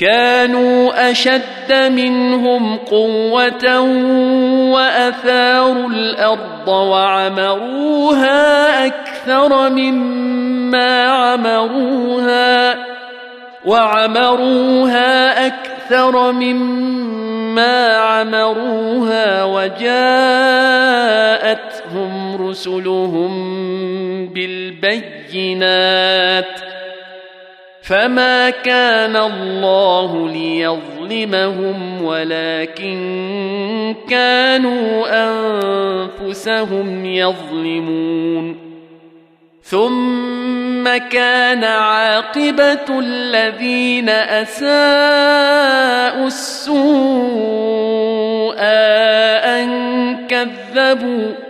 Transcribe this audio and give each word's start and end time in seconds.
كانوا 0.00 1.10
أشد 1.10 1.72
منهم 1.72 2.76
قوة 2.76 3.80
وأثاروا 4.70 5.88
الأرض 5.88 6.68
وعمروها 6.68 8.36
أكثر 8.86 9.70
مما 9.70 11.02
عمروها 11.04 12.76
وعمروها 13.64 15.46
أكثر 15.46 16.32
مما 16.32 17.96
عمروها 17.96 19.44
وجاءتهم 19.44 20.00
رسلهم 22.48 23.30
بالبينات 24.28 25.90
فما 27.90 28.50
كان 28.50 29.16
الله 29.16 30.28
ليظلمهم 30.28 32.04
ولكن 32.04 33.94
كانوا 34.08 35.06
انفسهم 36.22 37.04
يظلمون 37.04 38.70
ثم 39.62 40.96
كان 40.96 41.64
عاقبه 41.64 42.98
الذين 42.98 44.08
اساءوا 44.08 45.06
السوء 46.26 46.80
ان 49.44 49.70
كذبوا 50.26 51.49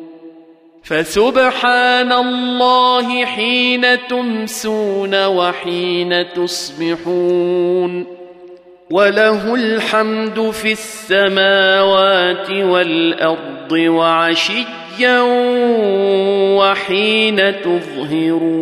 فسبحان 0.91 2.11
الله 2.11 3.25
حين 3.25 4.07
تمسون 4.07 5.25
وحين 5.25 6.33
تصبحون 6.33 8.05
وله 8.91 9.55
الحمد 9.55 10.51
في 10.51 10.71
السماوات 10.71 12.51
والأرض 12.51 13.71
وعشيا 13.71 15.21
وحين 16.59 17.61
تظهرون 17.61 18.61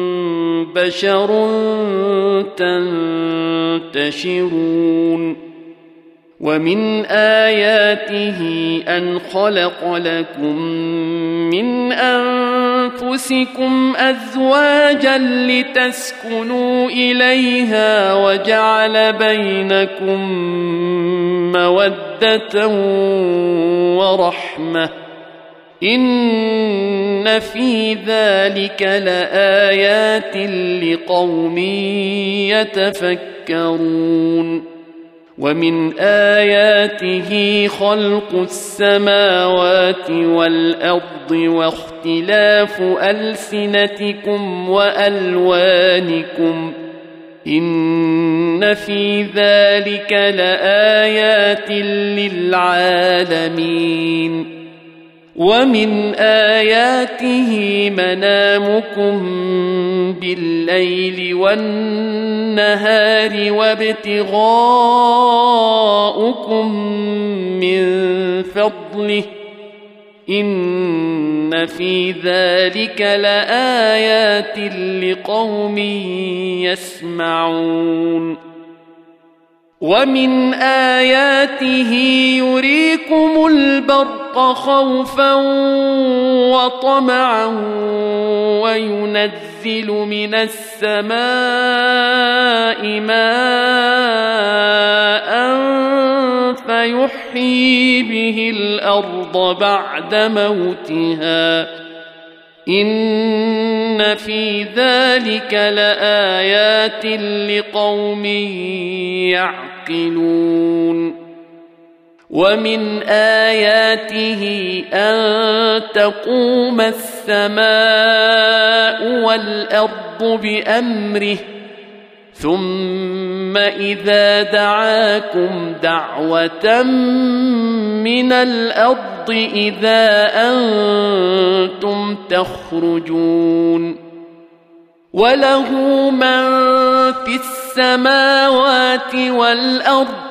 بشر 0.81 1.29
تنتشرون 3.93 5.37
ومن 6.39 7.05
آياته 7.05 8.39
أن 8.87 9.19
خلق 9.19 9.95
لكم 9.95 10.55
من 11.53 11.91
أنفسكم 11.91 13.93
أزواجا 13.97 15.17
لتسكنوا 15.17 16.89
إليها 16.89 18.13
وجعل 18.13 19.13
بينكم 19.13 20.31
مودة 21.51 22.67
ورحمة 23.97 24.89
ان 25.83 27.39
في 27.39 27.93
ذلك 27.93 28.81
لايات 28.81 30.37
لقوم 30.83 31.57
يتفكرون 33.49 34.63
ومن 35.37 35.99
اياته 35.99 37.67
خلق 37.67 38.33
السماوات 38.33 40.09
والارض 40.09 41.31
واختلاف 41.31 42.81
السنتكم 42.81 44.69
والوانكم 44.69 46.73
ان 47.47 48.73
في 48.73 49.23
ذلك 49.23 50.11
لايات 50.11 51.69
للعالمين 53.31 54.60
ومن 55.35 56.13
اياته 56.15 57.49
منامكم 57.89 59.19
بالليل 60.21 61.33
والنهار 61.35 62.91
وابتغاؤكم 63.53 64.45
من 67.59 67.83
فضله 68.43 69.23
ان 70.29 71.65
في 71.65 72.11
ذلك 72.11 73.01
لايات 73.01 74.57
لقوم 75.03 75.77
يسمعون 76.67 78.37
ومن 79.81 80.53
اياته 80.53 81.93
يريكم 82.37 83.47
البرق 84.31 84.53
خوفا 84.53 85.33
وطمعا 86.51 87.45
وينزل 88.61 89.87
من 89.87 90.35
السماء 90.35 91.19
ماء 92.99 93.21
فيحيي 96.55 98.03
به 98.03 98.51
الأرض 98.55 99.59
بعد 99.59 100.15
موتها 100.15 101.67
ان 102.67 104.15
في 104.15 104.63
ذلك 104.63 105.53
لايات 105.53 107.05
لقوم 107.49 108.25
يعقلون 109.85 111.20
ومن 112.31 113.03
اياته 113.03 114.43
ان 114.93 115.81
تقوم 115.93 116.81
السماء 116.81 117.61
والارض 119.23 120.39
بامره 120.41 121.37
ثم 122.33 123.57
اذا 123.57 124.43
دعاكم 124.43 125.73
دعوه 125.83 126.83
من 128.03 128.31
الأرض 128.31 129.29
اذا 129.55 130.29
أنتم 130.49 132.15
تخرجون 132.29 133.95
وله 135.13 135.71
من 136.09 136.61
في 137.25 137.35
السماوات 137.35 139.15
والارض 139.15 140.30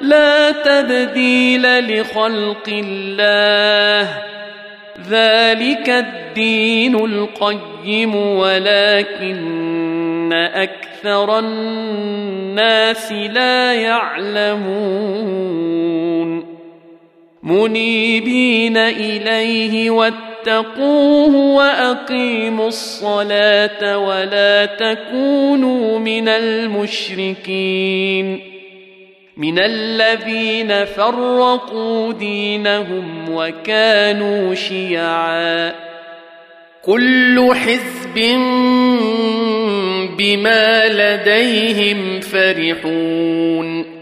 لا 0.00 0.50
تبديل 0.50 2.00
لخلق 2.00 2.68
الله. 2.68 4.08
ذلك 5.10 5.88
الدين 5.88 6.94
القيم 6.94 8.14
ولكن 8.14 10.32
أكثر 10.32 11.38
الناس 11.38 13.12
لا 13.12 13.74
يعلمون. 13.74 14.70
منيبين 17.42 18.76
إليه 18.76 19.90
واتقوه 19.90 21.36
وأقيموا 21.36 22.68
الصلاة 22.68 23.98
ولا 23.98 24.66
تكونوا 24.66 25.98
من 25.98 26.28
المشركين. 26.28 28.49
من 29.40 29.58
الذين 29.58 30.84
فرقوا 30.84 32.12
دينهم 32.12 33.24
وكانوا 33.30 34.54
شيعا. 34.54 35.74
كل 36.82 37.50
حزب 37.54 38.14
بما 40.18 40.88
لديهم 40.88 42.20
فرحون. 42.20 44.00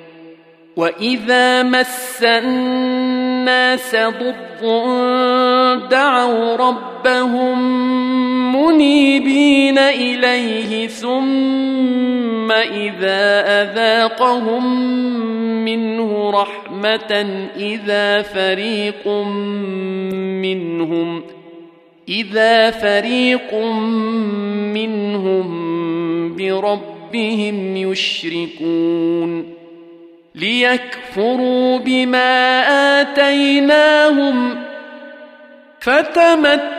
وإذا 0.76 1.62
مس 1.62 2.23
الناس 2.23 3.97
ضر 3.97 4.78
دعوا 5.90 6.57
ربهم 6.57 7.98
منيبين 8.69 9.79
إليه 9.79 10.89
ثم 10.89 12.53
إذا 12.53 13.45
أذاقهم 13.63 14.65
منه 15.65 16.31
رحمة 16.31 17.41
إذا 17.57 18.23
فريق 18.23 19.09
منهم 20.43 21.23
إذا 22.09 22.71
فريق 22.71 23.55
منهم 24.75 25.49
بربهم 26.37 27.77
يشركون 27.77 29.45
ليكفروا 30.35 31.79
بما 31.79 32.61
آتيناهم 33.01 34.57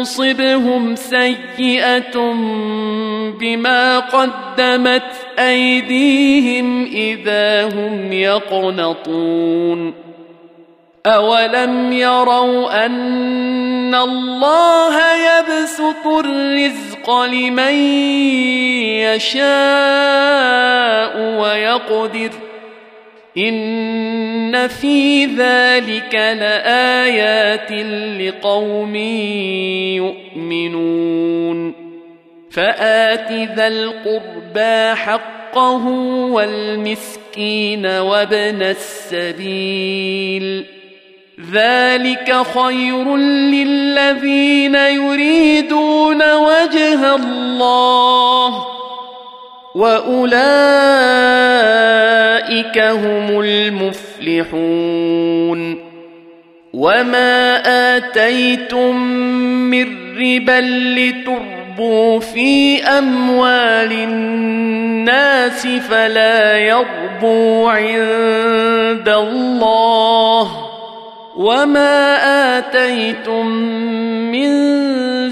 تصبهم 0.00 0.96
سيئة 0.96 2.16
بما 3.40 3.98
قدمت 3.98 5.12
أيديهم 5.38 6.84
إذا 6.84 7.64
هم 7.64 8.12
يقنطون. 8.12 9.94
أولم 11.06 11.92
يروا 11.92 12.86
أن 12.86 13.94
الله 13.94 14.96
يبسط 15.14 16.06
الرزق 16.06 17.22
لمن 17.22 17.74
يشاء 19.08 19.50
ويقدر 21.40 22.30
ان 23.36 24.68
في 24.68 25.24
ذلك 25.24 26.14
لايات 26.14 27.72
لقوم 28.20 28.96
يؤمنون 29.96 31.74
فات 32.50 33.32
ذا 33.32 33.68
القربى 33.68 34.94
حقه 34.94 35.86
والمسكين 36.30 37.86
وابن 37.86 38.62
السبيل 38.62 40.00
ذلك 41.52 42.42
خير 42.54 43.16
للذين 43.16 44.74
يريدون 44.74 46.34
وجه 46.34 47.14
الله 47.14 48.79
واولئك 49.74 51.10
هم 52.78 53.40
المفلحون 53.40 55.00
وما 56.72 57.56
اتيتم 57.96 58.96
من 59.70 59.86
ربا 60.18 60.60
لتربوا 60.96 62.20
في 62.20 62.82
اموال 62.82 63.92
الناس 63.92 65.66
فلا 65.66 66.58
يربو 66.58 67.68
عند 67.68 69.08
الله 69.08 70.66
وما 71.36 72.16
اتيتم 72.58 73.46
من 74.32 74.50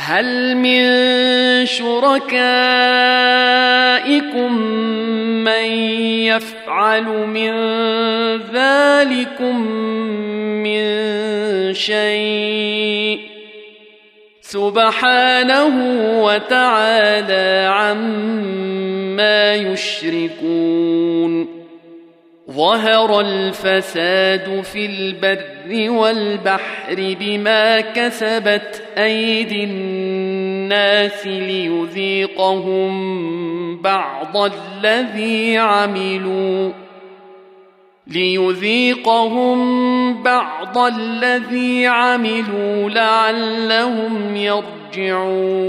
هل 0.00 0.56
من 0.56 0.86
شركائكم 1.66 2.52
من 5.44 5.64
يفعل 6.24 7.04
من 7.04 7.52
ذلكم 8.36 9.60
من 10.62 10.84
شيء؟ 11.74 13.20
سبحانه 14.40 15.74
وتعالى 16.24 17.68
عما 17.72 19.54
يشركون. 19.54 21.48
ظهر 22.50 23.20
الفساد 23.20 24.60
في 24.60 24.86
البر 24.86 25.57
والبحر 25.72 27.16
بما 27.20 27.80
كسبت 27.80 28.82
أيدي 28.98 29.64
الناس 29.64 31.26
ليذيقهم 31.26 32.92
بعض 33.82 34.36
الذي 34.36 35.58
عملوا 35.58 36.72
ليذيقهم 38.06 39.58
بعض 40.22 40.78
الذي 40.78 41.86
عملوا 41.86 42.90
لعلهم 42.90 44.36
يرجعون 44.36 45.68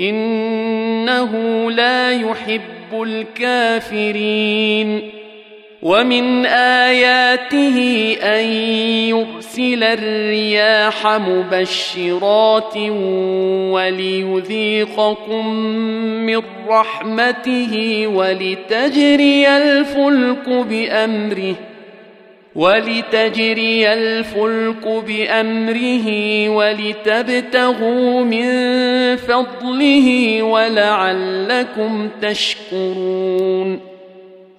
إنه 0.00 1.30
لا 1.70 2.12
يحب 2.12 3.02
الكافرين. 3.02 5.10
ومن 5.82 6.46
آياته 6.46 8.16
أن 8.22 8.44
يرسل 9.08 9.84
الرياح 9.84 11.06
مبشرات 11.06 12.76
وليذيقكم 13.72 15.56
من 16.26 16.42
رحمته 16.68 18.06
ولتجري 18.06 19.48
الفلك 19.48 20.48
بأمره. 20.48 21.54
ولتجري 22.54 23.92
الفلك 23.92 24.88
بأمره 25.06 26.08
ولتبتغوا 26.48 28.24
من 28.24 28.46
فضله 29.16 30.42
ولعلكم 30.42 32.08
تشكرون 32.22 33.93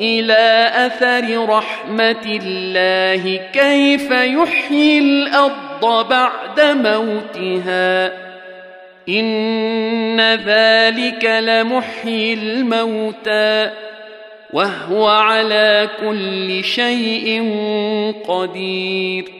إلى 0.00 0.70
أثر 0.74 1.48
رحمة 1.48 2.40
الله 2.42 3.40
كيف 3.52 4.10
يحيي 4.10 4.98
الأرض 4.98 6.08
بعد 6.08 6.60
موتها. 6.60 8.12
إن 9.08 10.20
ذلك 10.20 11.24
لمحيي 11.24 12.34
الموتى 12.34 13.70
وهو 14.52 15.08
على 15.08 15.88
كل 16.00 16.64
شيء 16.64 17.52
قدير. 18.28 19.39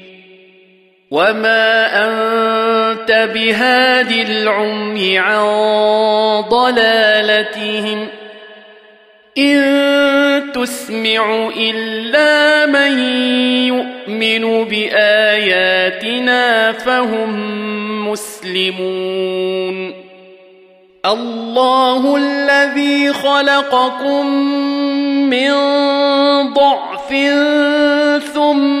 وما 1.11 1.87
انت 2.07 3.29
بهاد 3.33 4.11
العمي 4.11 5.19
عن 5.19 5.43
ضلالتهم 6.49 8.07
ان 9.37 10.51
تسمع 10.53 11.49
الا 11.57 12.65
من 12.65 12.99
يؤمن 13.67 14.65
باياتنا 14.65 16.01
فهم 16.71 17.31
مسلمون 18.11 19.93
الله 21.05 22.17
الذي 22.17 23.13
خلقكم 23.13 24.27
من 25.29 25.51
ضعف 26.53 27.09
ثم 28.33 28.80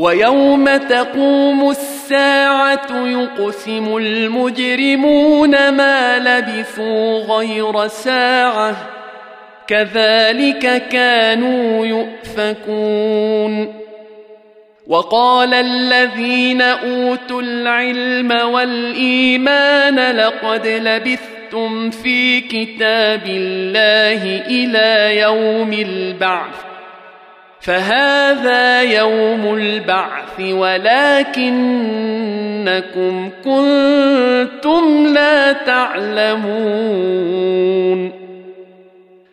ويوم 0.00 0.76
تقوم 0.76 1.70
الساعة 1.70 3.06
يقسم 3.06 3.96
المجرمون 3.96 5.68
ما 5.68 6.18
لبثوا 6.18 7.18
غير 7.18 7.86
ساعة 7.86 8.76
كذلك 9.66 10.88
كانوا 10.88 11.86
يؤفكون. 11.86 13.74
وقال 14.86 15.54
الذين 15.54 16.62
أوتوا 16.62 17.42
العلم 17.42 18.32
والإيمان 18.32 20.16
لقد 20.16 20.66
لبثتم 20.66 21.90
في 21.90 22.40
كتاب 22.40 23.22
الله 23.26 24.46
إلى 24.46 25.20
يوم 25.20 25.72
البعث. 25.72 26.69
فهذا 27.60 28.82
يوم 28.82 29.54
البعث 29.54 30.40
ولكنكم 30.40 31.50
كنتم 33.44 35.06
لا 35.14 35.52
تعلمون 35.52 37.10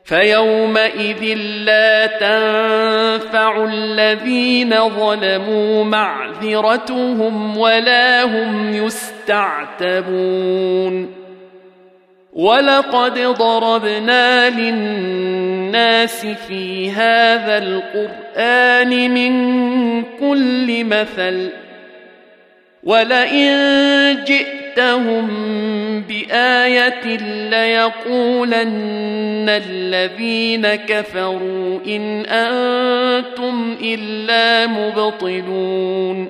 فيومئذ 0.08 1.38
لا 1.66 2.06
تنفع 2.06 3.66
الذين 3.66 4.90
ظلموا 4.90 5.84
معذرتهم 5.84 7.58
ولا 7.58 8.24
هم 8.24 8.74
يستعتبون 8.74 10.38
ولقد 12.38 13.20
ضربنا 13.20 14.50
للناس 14.50 16.26
في 16.26 16.92
هذا 16.92 17.58
القران 17.58 19.12
من 19.14 20.04
كل 20.20 20.84
مثل 20.84 21.50
ولئن 22.84 24.24
جئت 24.28 24.58
جئتهم 24.78 25.28
بايه 26.02 27.18
ليقولن 27.50 28.66
الذين 29.50 30.76
كفروا 30.76 31.80
ان 31.88 32.26
أنتم 32.26 33.76
الا 33.82 34.68
مبطلون 34.68 36.30